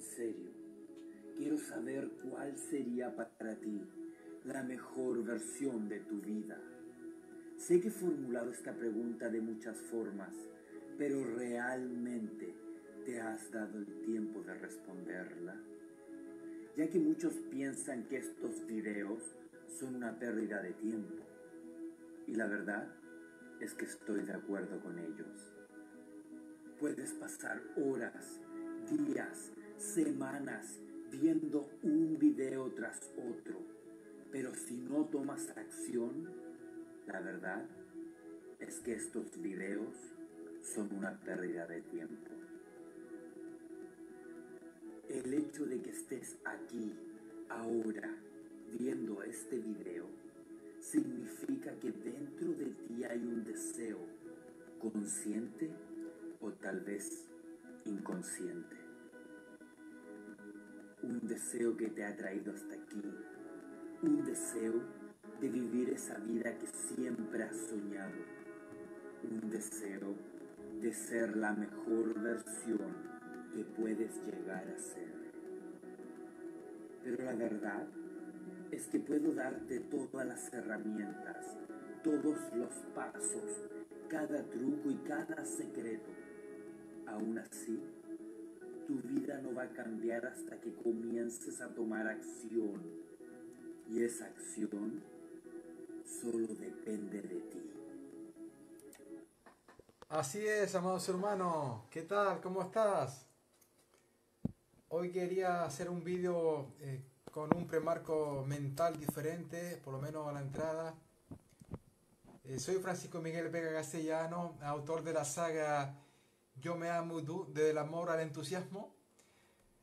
En 0.00 0.06
serio, 0.06 0.50
quiero 1.36 1.58
saber 1.58 2.08
cuál 2.22 2.56
sería 2.56 3.14
para 3.14 3.54
ti 3.56 3.82
la 4.46 4.62
mejor 4.62 5.22
versión 5.22 5.90
de 5.90 6.00
tu 6.00 6.22
vida. 6.22 6.58
Sé 7.58 7.82
que 7.82 7.88
he 7.88 7.90
formulado 7.90 8.50
esta 8.50 8.72
pregunta 8.72 9.28
de 9.28 9.42
muchas 9.42 9.76
formas, 9.76 10.32
pero 10.96 11.22
realmente 11.36 12.54
te 13.04 13.20
has 13.20 13.50
dado 13.52 13.76
el 13.76 14.00
tiempo 14.00 14.42
de 14.42 14.54
responderla. 14.54 15.60
Ya 16.78 16.88
que 16.88 16.98
muchos 16.98 17.34
piensan 17.50 18.04
que 18.04 18.16
estos 18.16 18.66
videos 18.66 19.22
son 19.78 19.96
una 19.96 20.18
pérdida 20.18 20.62
de 20.62 20.72
tiempo. 20.72 21.26
Y 22.26 22.36
la 22.36 22.46
verdad 22.46 22.90
es 23.60 23.74
que 23.74 23.84
estoy 23.84 24.22
de 24.22 24.32
acuerdo 24.32 24.80
con 24.80 24.98
ellos. 24.98 25.52
Puedes 26.78 27.12
pasar 27.12 27.60
horas, 27.76 28.40
días, 28.90 29.52
semanas 29.80 30.78
viendo 31.10 31.70
un 31.82 32.18
video 32.18 32.70
tras 32.72 33.00
otro, 33.16 33.58
pero 34.30 34.54
si 34.54 34.74
no 34.74 35.06
tomas 35.06 35.48
acción, 35.56 36.30
la 37.06 37.20
verdad 37.20 37.64
es 38.60 38.80
que 38.80 38.92
estos 38.92 39.40
videos 39.40 39.94
son 40.62 40.94
una 40.94 41.18
pérdida 41.20 41.66
de 41.66 41.80
tiempo. 41.80 42.30
El 45.08 45.32
hecho 45.32 45.64
de 45.64 45.80
que 45.80 45.90
estés 45.90 46.36
aquí, 46.44 46.92
ahora, 47.48 48.14
viendo 48.78 49.22
este 49.22 49.58
video, 49.58 50.04
significa 50.78 51.72
que 51.80 51.90
dentro 51.90 52.52
de 52.52 52.66
ti 52.66 53.04
hay 53.04 53.18
un 53.18 53.42
deseo 53.44 53.98
consciente 54.78 55.70
o 56.40 56.52
tal 56.52 56.80
vez 56.80 57.24
inconsciente. 57.86 58.79
Un 61.02 61.20
deseo 61.26 61.76
que 61.76 61.88
te 61.88 62.04
ha 62.04 62.16
traído 62.16 62.52
hasta 62.52 62.74
aquí. 62.74 63.02
Un 64.02 64.24
deseo 64.24 64.74
de 65.40 65.48
vivir 65.48 65.90
esa 65.90 66.18
vida 66.18 66.56
que 66.58 66.66
siempre 66.66 67.42
has 67.42 67.56
soñado. 67.56 68.20
Un 69.22 69.50
deseo 69.50 70.14
de 70.80 70.92
ser 70.92 71.36
la 71.36 71.52
mejor 71.52 72.20
versión 72.20 72.94
que 73.54 73.64
puedes 73.64 74.14
llegar 74.26 74.68
a 74.68 74.78
ser. 74.78 75.14
Pero 77.02 77.24
la 77.24 77.34
verdad 77.34 77.86
es 78.70 78.86
que 78.86 79.00
puedo 79.00 79.32
darte 79.32 79.80
todas 79.80 80.26
las 80.26 80.52
herramientas, 80.52 81.56
todos 82.04 82.38
los 82.54 82.74
pasos, 82.94 83.68
cada 84.08 84.42
truco 84.44 84.90
y 84.90 84.96
cada 84.96 85.44
secreto 85.44 86.10
Aún 87.10 87.38
así, 87.38 87.80
tu 88.90 89.08
vida 89.08 89.38
no 89.40 89.54
va 89.54 89.62
a 89.62 89.68
cambiar 89.68 90.26
hasta 90.26 90.60
que 90.60 90.74
comiences 90.74 91.60
a 91.60 91.68
tomar 91.68 92.08
acción. 92.08 92.82
Y 93.88 94.02
esa 94.02 94.26
acción 94.26 95.02
solo 96.04 96.48
depende 96.48 97.22
de 97.22 97.40
ti. 97.40 97.72
Así 100.08 100.44
es, 100.44 100.74
amado 100.74 100.98
ser 100.98 101.14
humano. 101.14 101.84
¿Qué 101.90 102.02
tal? 102.02 102.40
¿Cómo 102.40 102.62
estás? 102.62 103.26
Hoy 104.88 105.12
quería 105.12 105.64
hacer 105.64 105.88
un 105.88 106.02
vídeo 106.02 106.72
eh, 106.80 107.00
con 107.30 107.56
un 107.56 107.68
premarco 107.68 108.44
mental 108.44 108.98
diferente, 108.98 109.80
por 109.84 109.94
lo 109.94 110.00
menos 110.00 110.26
a 110.26 110.32
la 110.32 110.40
entrada. 110.40 110.94
Eh, 112.42 112.58
soy 112.58 112.76
Francisco 112.76 113.20
Miguel 113.20 113.50
Vega 113.50 113.72
Castellano, 113.72 114.56
autor 114.62 115.04
de 115.04 115.12
la 115.12 115.24
saga 115.24 115.94
yo 116.60 116.76
me 116.76 116.90
amo 116.90 117.22
tú, 117.22 117.46
desde 117.52 117.70
el 117.70 117.78
amor 117.78 118.10
al 118.10 118.20
entusiasmo. 118.20 118.94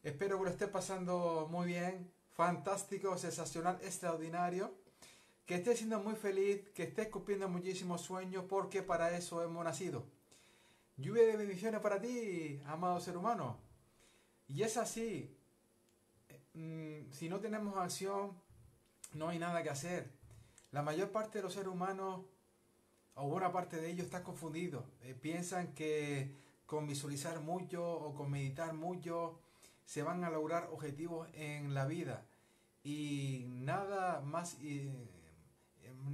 Espero 0.04 0.38
que 0.38 0.46
lo 0.46 0.50
estés 0.50 0.70
pasando 0.70 1.48
muy 1.50 1.68
bien, 1.68 2.12
fantástico, 2.36 3.18
sensacional, 3.18 3.80
extraordinario. 3.82 4.74
Que 5.46 5.56
estés 5.56 5.78
siendo 5.78 6.00
muy 6.00 6.16
feliz, 6.16 6.70
que 6.76 6.84
estés 6.84 7.08
cumpliendo 7.08 7.48
muchísimos 7.48 8.02
sueños, 8.02 8.46
porque 8.50 8.84
para 8.84 9.16
eso 9.18 9.42
hemos 9.44 9.64
nacido. 9.64 10.06
Lluvia 10.98 11.24
de 11.24 11.38
bendiciones 11.38 11.80
para 11.80 12.02
ti, 12.02 12.62
amado 12.66 13.00
ser 13.00 13.18
humano. 13.18 13.58
Y 14.48 14.64
es 14.64 14.78
así. 14.78 15.36
Mm, 16.54 17.12
si 17.12 17.30
no 17.30 17.40
tenemos 17.40 17.78
acción, 17.78 18.32
no 19.14 19.30
hay 19.30 19.40
nada 19.40 19.64
que 19.64 19.70
hacer. 19.70 20.12
La 20.72 20.82
mayor 20.82 21.12
parte 21.12 21.40
de 21.40 21.44
los 21.44 21.54
seres 21.54 21.70
humanos, 21.70 22.26
o 23.16 23.28
buena 23.28 23.52
parte 23.52 23.78
de 23.78 23.90
ellos, 23.90 24.06
está 24.06 24.24
confundido. 24.24 24.86
Eh, 25.02 25.14
piensan 25.14 25.74
que 25.74 26.36
con 26.68 26.86
visualizar 26.86 27.40
mucho 27.40 27.84
o 27.84 28.14
con 28.14 28.30
meditar 28.30 28.74
mucho 28.74 29.40
se 29.86 30.04
van 30.04 30.24
a 30.24 30.30
lograr 30.30 30.70
objetivos 30.72 31.30
en 31.34 31.74
la 31.74 31.88
vida 31.88 32.26
y 32.84 33.46
nada 33.48 34.22
más 34.22 34.58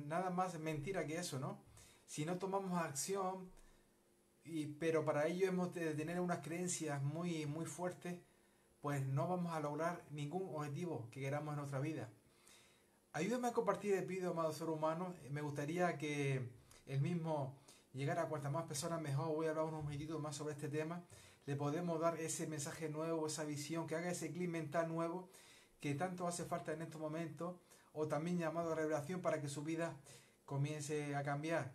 nada 0.08 0.30
más 0.30 0.58
mentira 0.60 1.06
que 1.06 1.18
eso, 1.18 1.40
¿no? 1.40 1.60
Si 2.06 2.24
no 2.24 2.38
tomamos 2.38 2.80
acción 2.80 3.52
y, 4.46 4.68
pero 4.68 5.04
para 5.04 5.28
ello 5.28 5.48
hemos 5.48 5.74
de 5.74 5.94
tener 5.96 6.20
unas 6.20 6.40
creencias 6.40 7.02
muy 7.02 7.46
muy 7.48 7.66
fuertes, 7.66 8.20
pues 8.80 9.06
no 9.06 9.28
vamos 9.28 9.54
a 9.54 9.60
lograr 9.60 10.04
ningún 10.12 10.44
objetivo 10.56 11.10
que 11.12 11.22
queramos 11.22 11.54
en 11.54 11.58
nuestra 11.60 11.80
vida. 11.80 12.10
Ayúdame 13.12 13.48
a 13.48 13.54
compartir 13.54 13.94
el 13.96 14.06
vídeo, 14.06 14.32
amado 14.32 14.52
ser 14.54 14.70
humano. 14.70 15.14
Me 15.32 15.42
gustaría 15.42 15.98
que 15.98 16.50
el 16.86 17.02
mismo 17.02 17.56
llegar 17.94 18.20
a 18.20 18.28
cuantas 18.28 18.52
más 18.52 18.66
personas 18.66 19.02
mejor. 19.02 19.28
Voy 19.30 19.48
a 19.48 19.52
hablar 19.52 19.66
unos 19.66 19.86
minutitos 19.86 20.22
más 20.22 20.36
sobre 20.36 20.54
este 20.54 20.68
tema. 20.68 21.04
Le 21.46 21.56
podemos 21.56 22.00
dar 22.00 22.20
ese 22.20 22.48
mensaje 22.48 22.90
nuevo, 22.90 23.28
esa 23.28 23.44
visión, 23.44 23.88
que 23.88 23.96
haga 23.96 24.10
ese 24.10 24.32
clic 24.32 24.50
mental 24.50 24.88
nuevo 24.88 25.30
que 25.80 25.96
tanto 25.96 26.28
hace 26.28 26.46
falta 26.46 26.72
en 26.72 26.82
estos 26.82 27.02
momentos, 27.02 27.58
o 27.92 28.08
también 28.08 28.38
llamado 28.38 28.72
a 28.72 28.76
revelación 28.76 29.22
para 29.22 29.42
que 29.42 29.50
su 29.50 29.64
vida 29.64 29.94
comience 30.46 31.14
a 31.14 31.24
cambiar. 31.24 31.74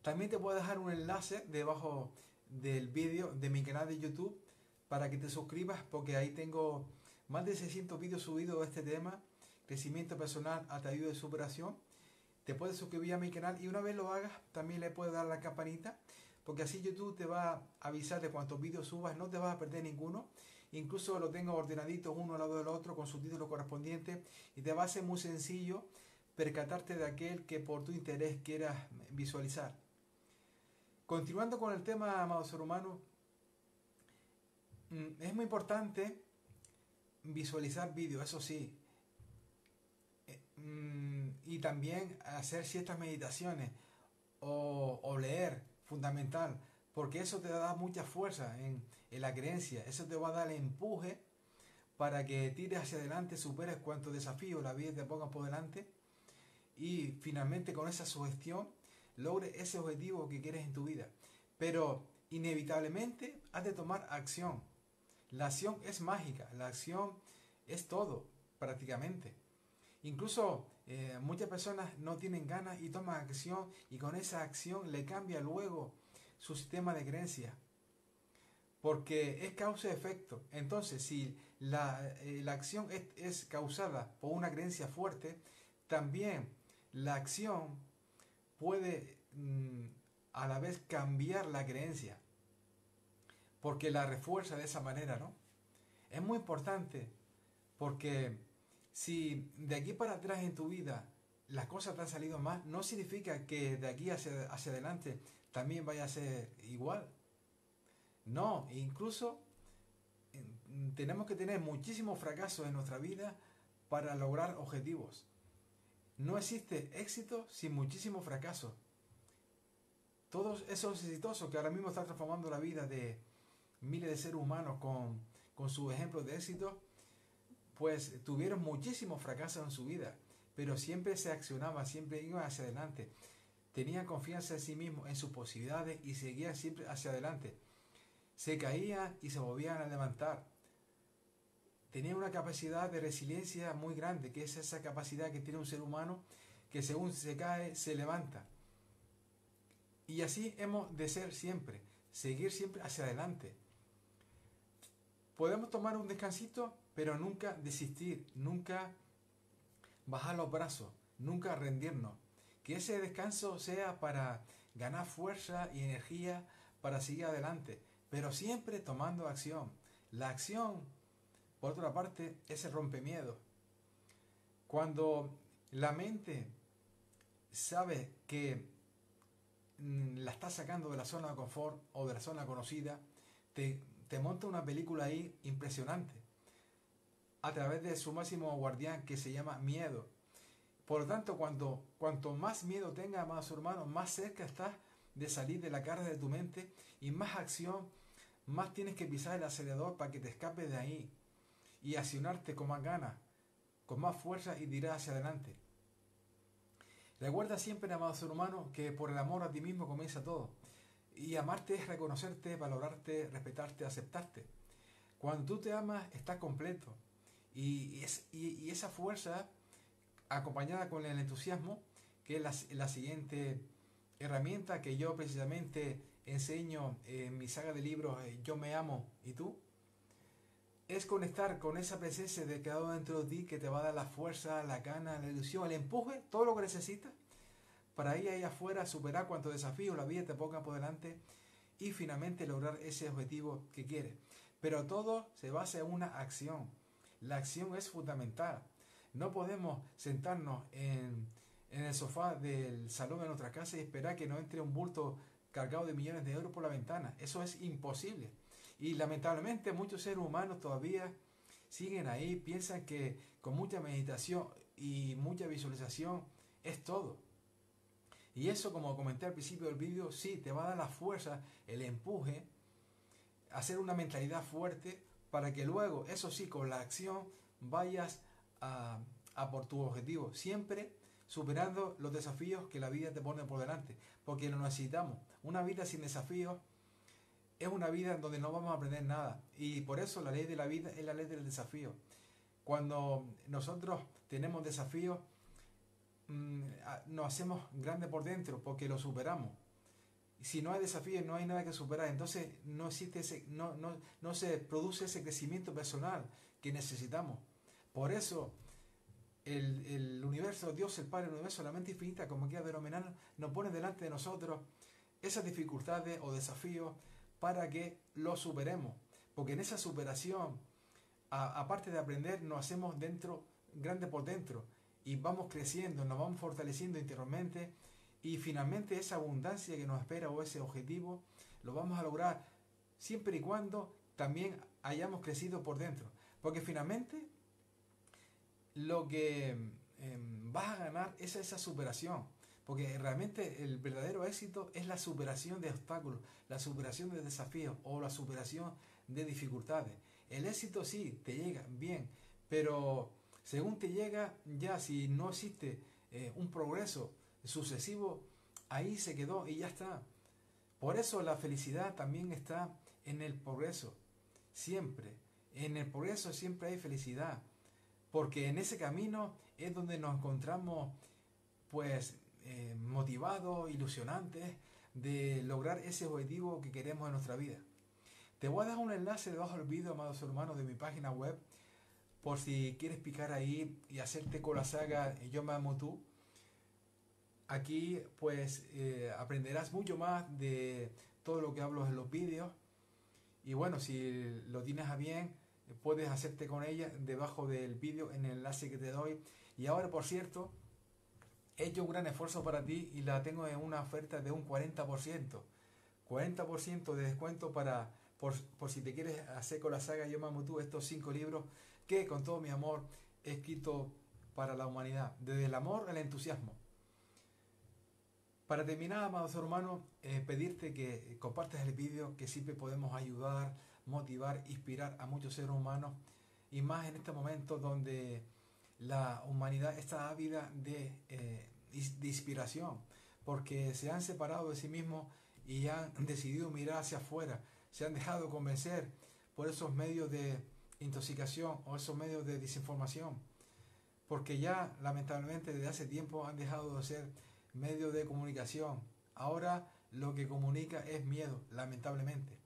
También 0.00 0.30
te 0.30 0.38
puedo 0.38 0.56
dejar 0.56 0.78
un 0.78 0.90
enlace 0.90 1.44
debajo 1.48 2.10
del 2.46 2.88
vídeo 2.88 3.34
de 3.34 3.50
mi 3.50 3.62
canal 3.62 3.88
de 3.88 3.98
YouTube 3.98 4.40
para 4.88 5.10
que 5.10 5.18
te 5.18 5.28
suscribas 5.28 5.82
porque 5.90 6.16
ahí 6.16 6.30
tengo 6.30 6.86
más 7.28 7.44
de 7.44 7.54
600 7.54 8.00
vídeos 8.00 8.22
subidos 8.22 8.58
de 8.60 8.66
este 8.66 8.82
tema, 8.82 9.20
crecimiento 9.66 10.16
personal 10.16 10.64
a 10.70 10.76
ayuda 10.76 11.08
de 11.08 11.14
superación 11.14 11.76
te 12.44 12.54
puedes 12.54 12.76
suscribir 12.76 13.14
a 13.14 13.18
mi 13.18 13.30
canal 13.30 13.60
y 13.60 13.68
una 13.68 13.80
vez 13.80 13.96
lo 13.96 14.12
hagas 14.12 14.32
también 14.52 14.80
le 14.80 14.90
puedes 14.90 15.12
dar 15.12 15.26
la 15.26 15.40
campanita 15.40 15.98
porque 16.44 16.62
así 16.62 16.80
YouTube 16.82 17.16
te 17.16 17.24
va 17.24 17.52
a 17.52 17.88
avisar 17.88 18.20
de 18.20 18.30
cuántos 18.30 18.60
vídeos 18.60 18.86
subas, 18.86 19.16
no 19.16 19.28
te 19.28 19.38
vas 19.38 19.54
a 19.54 19.58
perder 19.58 19.82
ninguno. 19.82 20.28
Incluso 20.72 21.18
lo 21.18 21.30
tengo 21.30 21.54
ordenadito 21.54 22.12
uno 22.12 22.34
al 22.34 22.40
lado 22.40 22.58
del 22.58 22.68
otro 22.68 22.94
con 22.94 23.06
su 23.06 23.20
título 23.20 23.48
correspondiente 23.48 24.22
y 24.54 24.62
te 24.62 24.72
va 24.72 24.84
a 24.84 24.88
ser 24.88 25.04
muy 25.04 25.18
sencillo 25.18 25.86
percatarte 26.34 26.96
de 26.96 27.06
aquel 27.06 27.46
que 27.46 27.60
por 27.60 27.84
tu 27.84 27.92
interés 27.92 28.42
quieras 28.42 28.76
visualizar. 29.10 29.74
Continuando 31.06 31.58
con 31.58 31.72
el 31.72 31.82
tema, 31.82 32.22
amado 32.22 32.44
ser 32.44 32.60
humano, 32.60 33.00
mm, 34.90 35.22
es 35.22 35.34
muy 35.34 35.44
importante 35.44 36.20
visualizar 37.22 37.94
vídeos, 37.94 38.22
eso 38.22 38.40
sí, 38.40 38.76
y 40.56 41.58
también 41.58 42.18
hacer 42.24 42.64
ciertas 42.64 42.98
meditaciones 42.98 43.70
o, 44.40 45.16
leer, 45.18 45.62
fundamental, 45.84 46.60
porque 46.92 47.20
eso 47.20 47.40
te 47.40 47.48
da 47.48 47.74
mucha 47.74 48.04
fuerza 48.04 48.58
en, 48.60 48.82
la 49.10 49.32
creencia, 49.32 49.84
eso 49.86 50.06
te 50.06 50.16
va 50.16 50.30
a 50.30 50.32
dar 50.32 50.50
el 50.50 50.56
empuje 50.56 51.20
para 51.96 52.26
que 52.26 52.50
tires 52.50 52.80
hacia 52.80 52.98
adelante, 52.98 53.36
superes 53.36 53.76
cuantos 53.76 54.12
desafíos 54.12 54.60
la 54.60 54.72
vida 54.72 54.92
te 54.92 55.04
ponga 55.04 55.30
por 55.30 55.44
delante 55.44 55.88
y 56.76 57.12
finalmente 57.20 57.72
con 57.72 57.88
esa 57.88 58.06
sugestión 58.06 58.68
logres 59.14 59.54
ese 59.54 59.78
objetivo 59.78 60.28
que 60.28 60.40
quieres 60.40 60.64
en 60.64 60.72
tu 60.72 60.84
vida. 60.84 61.08
Pero 61.58 62.04
inevitablemente 62.30 63.40
has 63.52 63.62
de 63.62 63.72
tomar 63.72 64.04
acción. 64.10 64.60
La 65.30 65.46
acción 65.46 65.76
es 65.84 66.00
mágica, 66.00 66.50
la 66.54 66.66
acción 66.66 67.12
es 67.66 67.86
todo 67.86 68.26
prácticamente. 68.58 69.43
Incluso 70.04 70.66
eh, 70.86 71.18
muchas 71.22 71.48
personas 71.48 71.98
no 71.98 72.18
tienen 72.18 72.46
ganas 72.46 72.80
y 72.80 72.90
toman 72.90 73.16
acción 73.16 73.70
y 73.88 73.96
con 73.96 74.14
esa 74.14 74.42
acción 74.42 74.92
le 74.92 75.06
cambia 75.06 75.40
luego 75.40 75.94
su 76.38 76.54
sistema 76.54 76.92
de 76.92 77.06
creencia. 77.06 77.54
Porque 78.82 79.46
es 79.46 79.54
causa-efecto. 79.54 80.44
Entonces, 80.52 81.02
si 81.02 81.38
la, 81.58 82.06
eh, 82.20 82.44
acción 82.46 82.88
es, 83.16 83.46
causada 83.46 84.14
por 84.20 84.32
una 84.32 84.50
creencia 84.50 84.88
fuerte, 84.88 85.40
también 85.86 86.50
la 86.92 87.14
acción 87.14 87.78
puede 88.58 89.16
mm, 89.32 89.86
a 90.34 90.46
la 90.46 90.58
vez 90.58 90.82
cambiar 90.86 91.46
la 91.46 91.64
creencia. 91.64 92.18
Porque 93.62 93.90
la 93.90 94.04
refuerza 94.04 94.54
de 94.56 94.64
esa 94.64 94.82
manera, 94.82 95.16
¿no? 95.16 95.32
Es 96.10 96.20
muy 96.20 96.36
importante 96.36 97.08
porque 97.78 98.38
si 98.94 99.52
de 99.56 99.74
aquí 99.74 99.92
para 99.92 100.12
atrás 100.12 100.44
en 100.44 100.54
tu 100.54 100.68
vida 100.68 101.12
las 101.48 101.66
cosas 101.66 101.96
te 101.96 102.02
han 102.02 102.08
salido 102.08 102.38
mal, 102.38 102.62
no 102.64 102.84
significa 102.84 103.44
que 103.44 103.76
de 103.76 103.88
aquí 103.88 104.08
hacia, 104.08 104.44
hacia 104.52 104.70
adelante 104.70 105.20
también 105.50 105.84
vaya 105.84 106.04
a 106.04 106.08
ser 106.08 106.54
igual. 106.62 107.06
No, 108.24 108.68
incluso 108.70 109.44
tenemos 110.94 111.26
que 111.26 111.34
tener 111.34 111.60
muchísimos 111.60 112.18
fracasos 112.20 112.66
en 112.66 112.72
nuestra 112.72 112.98
vida 112.98 113.36
para 113.88 114.14
lograr 114.14 114.56
objetivos. 114.56 115.26
No 116.16 116.38
existe 116.38 116.88
éxito 116.94 117.46
sin 117.50 117.74
muchísimos 117.74 118.24
fracasos. 118.24 118.72
Todos 120.30 120.64
esos 120.68 121.02
exitosos 121.02 121.50
que 121.50 121.56
ahora 121.56 121.70
mismo 121.70 121.88
están 121.88 122.06
transformando 122.06 122.48
la 122.48 122.60
vida 122.60 122.86
de 122.86 123.20
miles 123.80 124.08
de 124.08 124.16
seres 124.16 124.36
humanos 124.36 124.78
con, 124.78 125.20
con 125.56 125.68
sus 125.68 125.92
ejemplos 125.92 126.24
de 126.24 126.36
éxito, 126.36 126.80
pues 127.76 128.22
tuvieron 128.24 128.62
muchísimos 128.62 129.22
fracasos 129.22 129.64
en 129.64 129.70
su 129.70 129.84
vida, 129.86 130.16
pero 130.54 130.76
siempre 130.76 131.16
se 131.16 131.32
accionaba, 131.32 131.84
siempre 131.84 132.22
iban 132.22 132.44
hacia 132.44 132.64
adelante. 132.64 133.10
Tenían 133.72 134.06
confianza 134.06 134.54
en 134.54 134.60
sí 134.60 134.76
mismos, 134.76 135.08
en 135.08 135.16
sus 135.16 135.30
posibilidades 135.30 135.98
y 136.04 136.14
seguían 136.14 136.54
siempre 136.54 136.86
hacia 136.88 137.10
adelante. 137.10 137.56
Se 138.36 138.56
caían 138.56 139.16
y 139.20 139.30
se 139.30 139.40
volvían 139.40 139.78
a 139.78 139.86
levantar. 139.86 140.46
Tenían 141.90 142.16
una 142.16 142.30
capacidad 142.30 142.90
de 142.90 143.00
resiliencia 143.00 143.72
muy 143.72 143.94
grande, 143.94 144.32
que 144.32 144.44
es 144.44 144.56
esa 144.56 144.82
capacidad 144.82 145.30
que 145.30 145.40
tiene 145.40 145.58
un 145.58 145.66
ser 145.66 145.80
humano 145.80 146.22
que 146.70 146.82
según 146.82 147.12
se 147.12 147.36
cae, 147.36 147.76
se 147.76 147.94
levanta. 147.94 148.46
Y 150.06 150.22
así 150.22 150.54
hemos 150.58 150.96
de 150.96 151.08
ser 151.08 151.32
siempre, 151.32 151.80
seguir 152.10 152.50
siempre 152.50 152.82
hacia 152.82 153.04
adelante. 153.04 153.56
Podemos 155.36 155.70
tomar 155.70 155.96
un 155.96 156.08
descansito, 156.08 156.76
pero 156.94 157.18
nunca 157.18 157.54
desistir, 157.54 158.26
nunca 158.34 158.92
bajar 160.06 160.36
los 160.36 160.50
brazos, 160.50 160.92
nunca 161.18 161.54
rendirnos. 161.56 162.12
Que 162.62 162.76
ese 162.76 163.00
descanso 163.00 163.58
sea 163.58 164.00
para 164.00 164.42
ganar 164.74 165.06
fuerza 165.06 165.68
y 165.74 165.82
energía 165.82 166.46
para 166.80 167.00
seguir 167.00 167.26
adelante, 167.26 167.80
pero 168.10 168.32
siempre 168.32 168.80
tomando 168.80 169.28
acción. 169.28 169.70
La 170.12 170.28
acción, 170.28 170.80
por 171.60 171.72
otra 171.72 171.92
parte, 171.92 172.36
es 172.48 172.64
el 172.64 172.72
rompemiedo. 172.72 173.38
Cuando 174.66 175.30
la 175.72 175.92
mente 175.92 176.46
sabe 177.50 178.10
que 178.26 178.66
mm, 179.78 180.18
la 180.18 180.30
está 180.30 180.48
sacando 180.48 180.90
de 180.90 180.96
la 180.96 181.04
zona 181.04 181.30
de 181.30 181.36
confort 181.36 181.82
o 181.92 182.06
de 182.06 182.14
la 182.14 182.20
zona 182.20 182.46
conocida, 182.46 182.98
te, 183.52 183.80
te 184.08 184.18
monta 184.20 184.46
una 184.46 184.64
película 184.64 185.04
ahí 185.04 185.38
impresionante 185.42 186.23
a 187.44 187.52
través 187.52 187.82
de 187.82 187.94
su 187.94 188.10
máximo 188.10 188.56
guardián 188.56 189.02
que 189.04 189.18
se 189.18 189.30
llama 189.30 189.58
miedo. 189.58 190.08
Por 190.86 191.02
lo 191.02 191.06
tanto, 191.06 191.36
cuando, 191.36 191.84
cuanto 191.98 192.32
más 192.32 192.64
miedo 192.64 192.92
tenga, 192.92 193.26
más 193.26 193.50
hermano, 193.50 193.84
más 193.84 194.10
cerca 194.10 194.46
estás 194.46 194.74
de 195.14 195.28
salir 195.28 195.60
de 195.60 195.68
la 195.68 195.82
cara 195.82 196.02
de 196.02 196.16
tu 196.16 196.30
mente 196.30 196.72
y 197.00 197.10
más 197.10 197.36
acción, 197.36 197.86
más 198.46 198.72
tienes 198.72 198.94
que 198.94 199.04
pisar 199.04 199.36
el 199.36 199.42
acelerador 199.42 199.98
para 199.98 200.10
que 200.10 200.20
te 200.20 200.30
escapes 200.30 200.70
de 200.70 200.78
ahí 200.78 201.10
y 201.82 201.96
accionarte 201.96 202.54
con 202.54 202.68
más 202.68 202.82
ganas, 202.82 203.14
con 203.84 204.00
más 204.00 204.16
fuerza 204.16 204.58
y 204.58 204.64
dirás 204.64 205.02
hacia 205.02 205.12
adelante. 205.12 205.54
Recuerda 207.20 207.58
siempre, 207.58 207.92
amado 207.92 208.14
ser 208.14 208.30
humano, 208.30 208.70
que 208.72 208.90
por 208.90 209.10
el 209.10 209.18
amor 209.18 209.42
a 209.42 209.50
ti 209.50 209.60
mismo 209.60 209.86
comienza 209.86 210.24
todo. 210.24 210.48
Y 211.14 211.36
amarte 211.36 211.74
es 211.74 211.86
reconocerte, 211.88 212.56
valorarte, 212.56 213.28
respetarte, 213.30 213.84
aceptarte. 213.84 214.46
Cuando 215.18 215.44
tú 215.44 215.60
te 215.60 215.74
amas, 215.74 216.06
estás 216.14 216.38
completo. 216.38 217.03
Y, 217.54 218.02
es, 218.02 218.26
y, 218.32 218.70
esa 218.70 218.88
fuerza, 218.88 219.48
acompañada 220.28 220.88
con 220.88 221.06
el 221.06 221.18
entusiasmo, 221.18 221.82
que 222.24 222.36
es 222.36 222.42
la, 222.70 222.88
siguiente 222.88 223.60
herramienta 224.18 224.82
que 224.82 224.96
yo 224.96 225.14
precisamente 225.14 226.00
enseño 226.26 226.98
en 227.06 227.38
mi 227.38 227.48
saga 227.48 227.72
de 227.72 227.82
libros 227.82 228.16
eh, 228.24 228.40
Yo 228.42 228.56
me 228.56 228.74
amo 228.74 229.06
y 229.24 229.34
tú, 229.34 229.58
es 230.88 231.06
conectar 231.06 231.58
con 231.58 231.76
esa 231.78 231.98
presencia 231.98 232.44
de 232.44 232.62
cada 232.62 232.92
dentro 232.92 233.22
de 233.22 233.28
ti 233.28 233.46
que 233.46 233.58
te 233.58 233.68
va 233.68 233.80
a 233.80 233.84
dar 233.84 233.94
la 233.94 234.06
fuerza, 234.06 234.62
la 234.64 234.80
gana, 234.80 235.18
la 235.18 235.28
ilusión, 235.28 235.66
el 235.66 235.72
empuje, 235.72 236.22
todo 236.30 236.44
lo 236.44 236.54
que 236.56 236.62
necesitas 236.62 237.12
para 237.94 238.18
ir 238.18 238.28
ahí 238.28 238.42
afuera, 238.42 238.86
superar 238.86 239.28
cuantos 239.28 239.52
desafíos 239.52 239.96
la 239.96 240.04
vida 240.04 240.24
te 240.24 240.34
ponga 240.34 240.62
por 240.62 240.74
delante 240.74 241.16
y 241.78 241.92
finalmente 241.92 242.46
lograr 242.46 242.78
ese 242.82 243.08
objetivo 243.08 243.64
que 243.72 243.86
quieres. 243.86 244.14
Pero 244.60 244.86
todo 244.86 245.28
se 245.34 245.50
basa 245.50 245.78
en 245.78 245.86
una 245.86 246.06
acción. 246.18 246.70
La 247.26 247.36
acción 247.36 247.74
es 247.76 247.88
fundamental. 247.88 248.62
No 249.14 249.32
podemos 249.32 249.82
sentarnos 249.96 250.64
en, 250.72 251.28
el 251.70 251.94
sofá 251.94 252.34
del 252.34 252.90
salón 252.90 253.20
de 253.20 253.26
nuestra 253.26 253.50
casa 253.50 253.76
y 253.76 253.80
esperar 253.80 254.14
que 254.14 254.26
nos 254.26 254.38
entre 254.38 254.60
un 254.60 254.72
bulto 254.72 255.18
cargado 255.50 255.86
de 255.86 255.92
millones 255.92 256.24
de 256.24 256.32
euros 256.32 256.52
por 256.52 256.62
la 256.62 256.68
ventana. 256.68 257.14
Eso 257.18 257.42
es 257.42 257.60
imposible. 257.62 258.30
Y 258.78 258.94
lamentablemente 258.94 259.72
muchos 259.72 260.02
seres 260.02 260.18
humanos 260.18 260.60
todavía 260.60 261.12
siguen 261.68 262.08
ahí, 262.08 262.36
piensan 262.36 262.84
que 262.84 263.18
con 263.40 263.56
mucha 263.56 263.80
meditación 263.80 264.46
y 264.76 265.14
mucha 265.16 265.46
visualización 265.46 266.22
es 266.62 266.82
todo. 266.82 267.18
Y 268.34 268.48
eso, 268.48 268.72
como 268.72 268.96
comenté 268.96 269.26
al 269.26 269.32
principio 269.32 269.66
del 269.66 269.76
vídeo, 269.76 270.10
sí, 270.10 270.38
te 270.38 270.50
va 270.50 270.64
a 270.64 270.68
dar 270.70 270.76
la 270.76 270.88
fuerza, 270.88 271.40
el 271.66 271.82
empuje, 271.82 272.44
hacer 273.52 273.78
una 273.78 273.94
mentalidad 273.94 274.42
fuerte 274.42 275.00
para 275.34 275.52
que 275.52 275.64
luego, 275.64 276.06
eso 276.06 276.30
sí, 276.30 276.48
con 276.48 276.70
la 276.70 276.78
acción 276.78 277.24
vayas 277.58 278.20
a, 278.60 279.00
por 279.50 279.66
tu 279.66 279.80
objetivo, 279.80 280.32
siempre 280.32 280.94
superando 281.26 281.96
los 281.98 282.12
desafíos 282.12 282.68
que 282.68 282.78
la 282.78 282.88
vida 282.88 283.12
te 283.12 283.20
pone 283.20 283.42
por 283.42 283.58
delante, 283.58 283.96
porque 284.24 284.48
lo 284.48 284.60
necesitamos. 284.60 285.18
Una 285.42 285.64
vida 285.64 285.86
sin 285.86 286.02
desafíos 286.02 286.60
es 287.58 287.66
una 287.66 287.90
vida 287.90 288.14
en 288.14 288.20
donde 288.20 288.38
no 288.38 288.52
vamos 288.52 288.70
a 288.70 288.74
aprender 288.74 289.02
nada. 289.02 289.42
Y 289.56 289.80
por 289.80 289.98
eso 289.98 290.20
la 290.20 290.30
ley 290.30 290.46
de 290.46 290.54
la 290.54 290.66
vida 290.66 290.92
es 290.92 291.04
la 291.04 291.14
ley 291.14 291.26
del 291.26 291.44
desafío. 291.44 291.96
Cuando 292.62 293.26
nosotros 293.48 294.02
tenemos 294.28 294.62
desafíos, 294.62 295.18
mm, 296.28 296.62
nos 297.06 297.26
hacemos 297.26 297.66
grandes 297.72 298.08
por 298.08 298.22
dentro 298.22 298.62
porque 298.62 298.88
lo 298.88 298.98
superamos 298.98 299.50
si 300.44 300.60
no 300.60 300.72
hay 300.72 300.80
desafíos, 300.80 301.24
no 301.24 301.34
hay 301.34 301.46
nada 301.46 301.64
que 301.64 301.72
superar. 301.72 302.08
Entonces 302.08 302.48
no 302.66 302.88
existe 302.88 303.46
no, 303.48 303.74
no, 303.76 303.96
no 304.20 304.34
se 304.34 304.58
produce 304.58 305.06
ese 305.06 305.22
crecimiento 305.22 305.72
personal 305.72 306.22
que 306.60 306.70
necesitamos. 306.70 307.38
Por 307.94 308.12
eso 308.12 308.52
el, 309.46 309.86
el, 309.86 310.22
universo, 310.22 310.72
Dios, 310.72 310.98
el 310.98 311.06
Padre, 311.06 311.28
el 311.28 311.32
universo, 311.32 311.62
la 311.62 311.72
mente 311.72 311.92
infinita, 311.92 312.28
como 312.28 312.46
quiera 312.46 312.62
denominarlo, 312.62 313.14
nos 313.38 313.52
pone 313.52 313.70
delante 313.70 314.04
de 314.04 314.10
nosotros 314.10 314.60
esas 315.22 315.46
dificultades 315.46 316.20
o 316.22 316.30
desafíos 316.30 316.94
para 317.40 317.70
que 317.70 318.02
los 318.14 318.40
superemos. 318.40 318.92
Porque 319.34 319.54
en 319.54 319.60
esa 319.60 319.78
superación, 319.78 320.60
aparte 321.30 321.90
de 321.90 321.98
aprender, 321.98 322.42
nos 322.42 322.58
hacemos 322.58 323.00
dentro, 323.00 323.46
grande 323.72 324.08
por 324.08 324.26
dentro, 324.26 324.66
y 325.04 325.16
vamos 325.16 325.46
creciendo, 325.48 326.04
nos 326.04 326.18
vamos 326.18 326.38
fortaleciendo 326.38 326.98
interiormente 326.98 327.72
y 328.24 328.38
finalmente 328.38 328.98
esa 328.98 329.16
abundancia 329.16 329.76
que 329.76 329.86
nos 329.86 330.00
espera 330.00 330.30
o 330.30 330.42
ese 330.42 330.58
objetivo 330.58 331.22
lo 331.62 331.74
vamos 331.74 331.98
a 331.98 332.02
lograr 332.02 332.48
siempre 332.98 333.36
y 333.36 333.40
cuando 333.40 333.94
también 334.16 334.58
hayamos 334.82 335.20
crecido 335.20 335.62
por 335.62 335.76
dentro. 335.76 336.10
Porque 336.40 336.62
finalmente 336.62 337.22
lo 338.72 339.06
que 339.06 339.50
em, 339.50 340.52
vas 340.52 340.68
a 340.68 340.84
ganar 340.86 341.14
es 341.18 341.36
esa 341.36 341.58
superación. 341.58 342.24
Porque 342.64 342.96
realmente 342.96 343.62
el 343.62 343.78
verdadero 343.78 344.24
éxito 344.24 344.70
es 344.72 344.86
la 344.86 344.96
superación 344.96 345.60
de 345.60 345.68
obstáculos, 345.68 346.20
la 346.48 346.58
superación 346.58 347.10
de 347.10 347.20
desafíos 347.20 347.76
o 347.84 348.00
la 348.00 348.08
superación 348.08 348.72
de 349.06 349.26
dificultades. 349.26 349.92
El 350.30 350.46
éxito 350.46 350.82
sí, 350.82 351.20
te 351.22 351.34
llega 351.34 351.66
bien, 351.68 352.08
pero 352.48 353.12
según 353.42 353.78
te 353.78 353.88
llega, 353.88 354.32
ya 354.46 354.80
si 354.80 355.08
no 355.08 355.28
existe 355.28 355.78
eh, 356.10 356.32
un 356.36 356.48
progreso 356.48 357.12
sucesivo, 357.44 358.22
ahí 358.68 358.96
se 358.96 359.14
quedó 359.14 359.46
y 359.46 359.58
ya 359.58 359.68
está. 359.68 360.02
Por 360.78 360.98
eso 360.98 361.22
la 361.22 361.36
felicidad 361.36 361.94
también 361.94 362.32
está 362.32 362.76
en 363.04 363.22
el 363.22 363.34
progreso, 363.34 363.96
siempre. 364.52 365.16
En 365.52 365.76
el 365.76 365.90
progreso 365.90 366.32
siempre 366.32 366.68
hay 366.68 366.78
felicidad, 366.78 367.42
porque 368.10 368.48
en 368.48 368.58
ese 368.58 368.76
camino 368.76 369.34
es 369.56 369.72
donde 369.72 369.98
nos 369.98 370.16
encontramos 370.16 370.92
pues 371.70 372.16
eh, 372.44 372.74
motivados, 372.78 373.70
ilusionantes 373.70 374.56
de 374.94 375.42
lograr 375.42 375.78
ese 375.78 376.06
objetivo 376.06 376.60
que 376.60 376.70
queremos 376.70 377.06
en 377.06 377.12
nuestra 377.12 377.36
vida. 377.36 377.58
Te 378.38 378.48
voy 378.48 378.64
a 378.64 378.68
dar 378.68 378.78
un 378.78 378.92
enlace 378.92 379.32
debajo 379.32 379.56
del 379.56 379.66
vídeo, 379.66 379.92
amados 379.92 380.20
hermanos, 380.22 380.56
de 380.56 380.64
mi 380.64 380.74
página 380.74 381.10
web, 381.10 381.38
por 382.20 382.38
si 382.38 382.76
quieres 382.78 382.98
picar 382.98 383.32
ahí 383.32 383.82
y 383.88 383.98
hacerte 383.98 384.40
con 384.40 384.56
la 384.56 384.64
saga 384.64 385.14
Yo 385.30 385.42
me 385.42 385.52
amo 385.52 385.76
tú 385.76 386.02
Aquí 387.54 388.02
pues 388.18 388.66
eh, 388.72 389.12
aprenderás 389.16 389.72
mucho 389.72 389.96
más 389.96 390.26
de 390.40 390.90
todo 391.22 391.40
lo 391.40 391.54
que 391.54 391.60
hablo 391.60 391.86
en 391.86 391.94
los 391.94 392.10
vídeos. 392.10 392.50
Y 393.44 393.54
bueno, 393.54 393.78
si 393.78 394.42
lo 394.48 394.64
tienes 394.64 394.88
a 394.88 394.96
bien, 394.96 395.36
puedes 395.82 396.08
hacerte 396.08 396.48
con 396.48 396.64
ella 396.64 396.90
debajo 396.98 397.46
del 397.46 397.76
vídeo 397.76 398.10
en 398.10 398.24
el 398.24 398.38
enlace 398.38 398.68
que 398.68 398.76
te 398.76 398.90
doy. 398.90 399.20
Y 399.56 399.66
ahora, 399.66 399.88
por 399.88 400.02
cierto, 400.02 400.50
he 401.56 401.66
hecho 401.66 401.84
un 401.84 401.90
gran 401.90 402.08
esfuerzo 402.08 402.42
para 402.42 402.64
ti 402.64 402.90
y 402.92 403.02
la 403.02 403.22
tengo 403.22 403.46
en 403.46 403.58
una 403.58 403.80
oferta 403.80 404.20
de 404.20 404.32
un 404.32 404.44
40%. 404.48 405.40
40% 406.08 406.94
de 406.94 407.02
descuento 407.04 407.52
para 407.52 407.94
por, 408.18 408.34
por 408.58 408.68
si 408.68 408.80
te 408.80 408.94
quieres 408.94 409.20
hacer 409.28 409.60
con 409.60 409.70
la 409.70 409.78
saga 409.78 410.08
Yo 410.08 410.18
Mamo 410.18 410.42
Tú, 410.42 410.58
estos 410.58 410.86
cinco 410.86 411.12
libros 411.12 411.44
que 411.86 412.04
con 412.04 412.24
todo 412.24 412.40
mi 412.40 412.48
amor 412.48 412.82
he 413.22 413.34
escrito 413.34 413.92
para 414.34 414.56
la 414.56 414.66
humanidad, 414.66 415.14
desde 415.20 415.44
el 415.44 415.54
amor 415.54 415.88
al 415.88 415.98
entusiasmo. 415.98 416.63
Para 418.54 418.66
terminar, 418.66 419.02
amados 419.02 419.34
hermanos, 419.34 419.80
eh, 420.00 420.22
pedirte 420.24 420.72
que 420.72 421.18
compartas 421.18 421.66
el 421.66 421.72
vídeo, 421.72 422.16
que 422.16 422.28
siempre 422.28 422.54
podemos 422.54 422.94
ayudar, 422.94 423.52
motivar, 423.84 424.44
inspirar 424.46 424.96
a 425.00 425.06
muchos 425.06 425.34
seres 425.34 425.50
humanos, 425.50 425.92
y 426.52 426.62
más 426.62 426.86
en 426.86 426.94
este 426.94 427.10
momento 427.10 427.58
donde 427.58 428.24
la 428.78 429.24
humanidad 429.26 429.76
está 429.76 430.08
ávida 430.08 430.52
de, 430.54 430.96
eh, 431.08 431.50
de 431.98 432.06
inspiración, 432.06 432.78
porque 433.24 433.74
se 433.74 433.90
han 433.90 434.00
separado 434.00 434.50
de 434.50 434.54
sí 434.54 434.68
mismos 434.68 435.08
y 435.44 435.66
han 435.66 435.92
decidido 436.06 436.48
mirar 436.52 436.78
hacia 436.78 436.98
afuera, 436.98 437.42
se 437.72 437.84
han 437.84 437.94
dejado 437.94 438.30
convencer 438.30 438.88
por 439.34 439.48
esos 439.48 439.74
medios 439.74 440.12
de 440.12 440.38
intoxicación 440.78 441.58
o 441.64 441.74
esos 441.74 441.96
medios 441.96 442.24
de 442.24 442.38
desinformación, 442.38 443.20
porque 444.06 444.38
ya 444.38 444.76
lamentablemente 444.80 445.52
desde 445.52 445.66
hace 445.66 445.86
tiempo 445.86 446.24
han 446.24 446.36
dejado 446.36 446.76
de 446.76 446.84
ser 446.84 447.24
medios 447.54 447.94
de 447.94 448.04
comunicación. 448.04 448.82
Ahora 449.14 449.70
lo 449.90 450.14
que 450.14 450.28
comunica 450.28 450.80
es 450.80 451.04
miedo, 451.04 451.40
lamentablemente. 451.50 452.38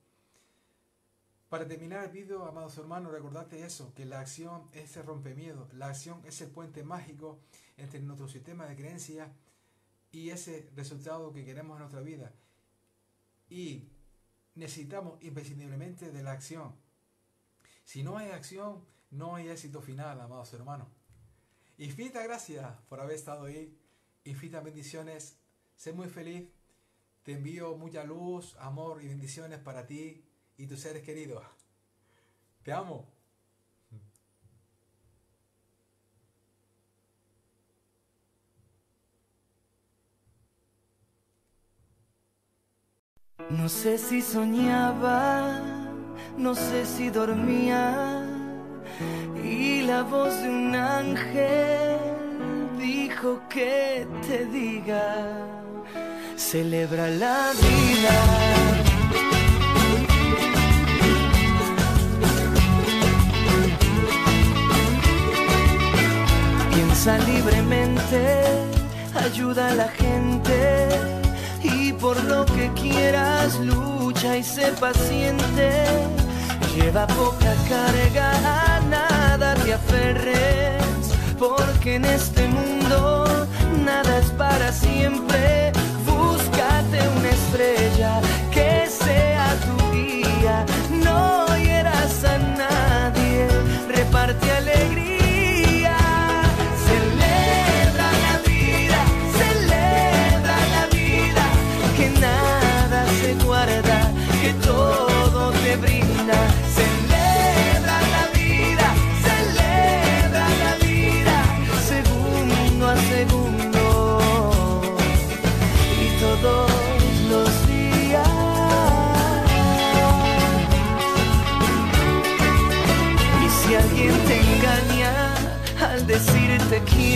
Para 1.49 1.67
terminar 1.67 2.05
el 2.05 2.11
vídeo, 2.11 2.45
amados 2.45 2.77
hermanos, 2.77 3.11
recordate 3.11 3.63
eso, 3.63 3.91
que 3.95 4.05
la 4.05 4.19
acción 4.19 4.69
es 4.71 4.95
el 4.97 5.05
rompemiedo, 5.05 5.67
la 5.73 5.87
acción 5.87 6.21
es 6.25 6.39
el 6.41 6.51
puente 6.51 6.83
mágico 6.83 7.39
entre 7.75 7.99
nuestro 8.01 8.27
sistema 8.27 8.67
de 8.67 8.75
creencias 8.75 9.29
y 10.11 10.29
ese 10.29 10.69
resultado 10.75 11.33
que 11.33 11.43
queremos 11.43 11.75
en 11.75 11.79
nuestra 11.79 12.01
vida. 12.01 12.31
Y 13.49 13.89
necesitamos 14.53 15.17
imprescindiblemente 15.23 16.11
de 16.11 16.21
la 16.21 16.33
acción. 16.33 16.75
Si 17.83 18.03
no 18.03 18.19
hay 18.19 18.29
acción, 18.29 18.85
no 19.09 19.35
hay 19.35 19.49
éxito 19.49 19.81
final, 19.81 20.21
amados 20.21 20.53
hermanos. 20.53 20.87
Infinita 21.79 22.21
gracias 22.21 22.71
por 22.89 22.99
haber 22.99 23.15
estado 23.15 23.45
ahí. 23.45 23.75
Infinitas 24.23 24.63
bendiciones. 24.63 25.39
Sé 25.75 25.93
muy 25.93 26.09
feliz. 26.09 26.49
Te 27.23 27.33
envío 27.33 27.75
mucha 27.75 28.03
luz, 28.03 28.55
amor 28.59 29.03
y 29.03 29.07
bendiciones 29.07 29.59
para 29.59 29.85
ti 29.85 30.23
y 30.57 30.67
tus 30.67 30.79
seres 30.79 31.03
queridos. 31.03 31.43
Te 32.63 32.71
amo. 32.71 33.07
No 43.49 43.67
sé 43.67 43.97
si 43.97 44.21
soñaba, 44.21 45.59
no 46.37 46.53
sé 46.53 46.85
si 46.85 47.09
dormía, 47.09 48.23
y 49.43 49.81
la 49.81 50.03
voz 50.03 50.39
de 50.43 50.49
un 50.49 50.75
ángel 50.75 52.08
dijo 52.79 53.41
que 53.49 54.07
te 54.25 54.45
diga, 54.45 55.05
celebra 56.35 57.09
la 57.09 57.51
vida. 57.61 58.17
Piensa 66.73 67.17
libremente, 67.19 68.21
ayuda 69.25 69.67
a 69.69 69.75
la 69.75 69.87
gente 69.89 70.87
y 71.61 71.91
por 71.93 72.21
lo 72.23 72.45
que 72.45 72.71
quieras 72.73 73.59
lucha 73.59 74.37
y 74.37 74.43
sé 74.43 74.71
paciente. 74.79 75.69
Lleva 76.75 77.05
poca 77.07 77.53
carga, 77.67 78.29
a 78.77 78.79
nada 78.81 79.55
te 79.55 79.73
aferres, 79.73 80.78
porque 81.39 81.95
en 81.95 82.05
este 82.05 82.47
mundo 82.47 83.47
nada 83.85 84.19
es 84.19 84.29
para 84.31 84.71
siempre. 84.71 85.71
Búscate 86.05 86.99
una 87.17 87.29
estrella 87.29 88.21
que 88.51 88.87
sea 88.87 89.55
tu 89.65 89.91
guía, 89.95 90.65
no 91.03 91.47
hieras 91.57 92.23
a 92.25 92.37
nadie, 92.37 93.47
reparte 93.87 94.51
alegría. 94.51 95.18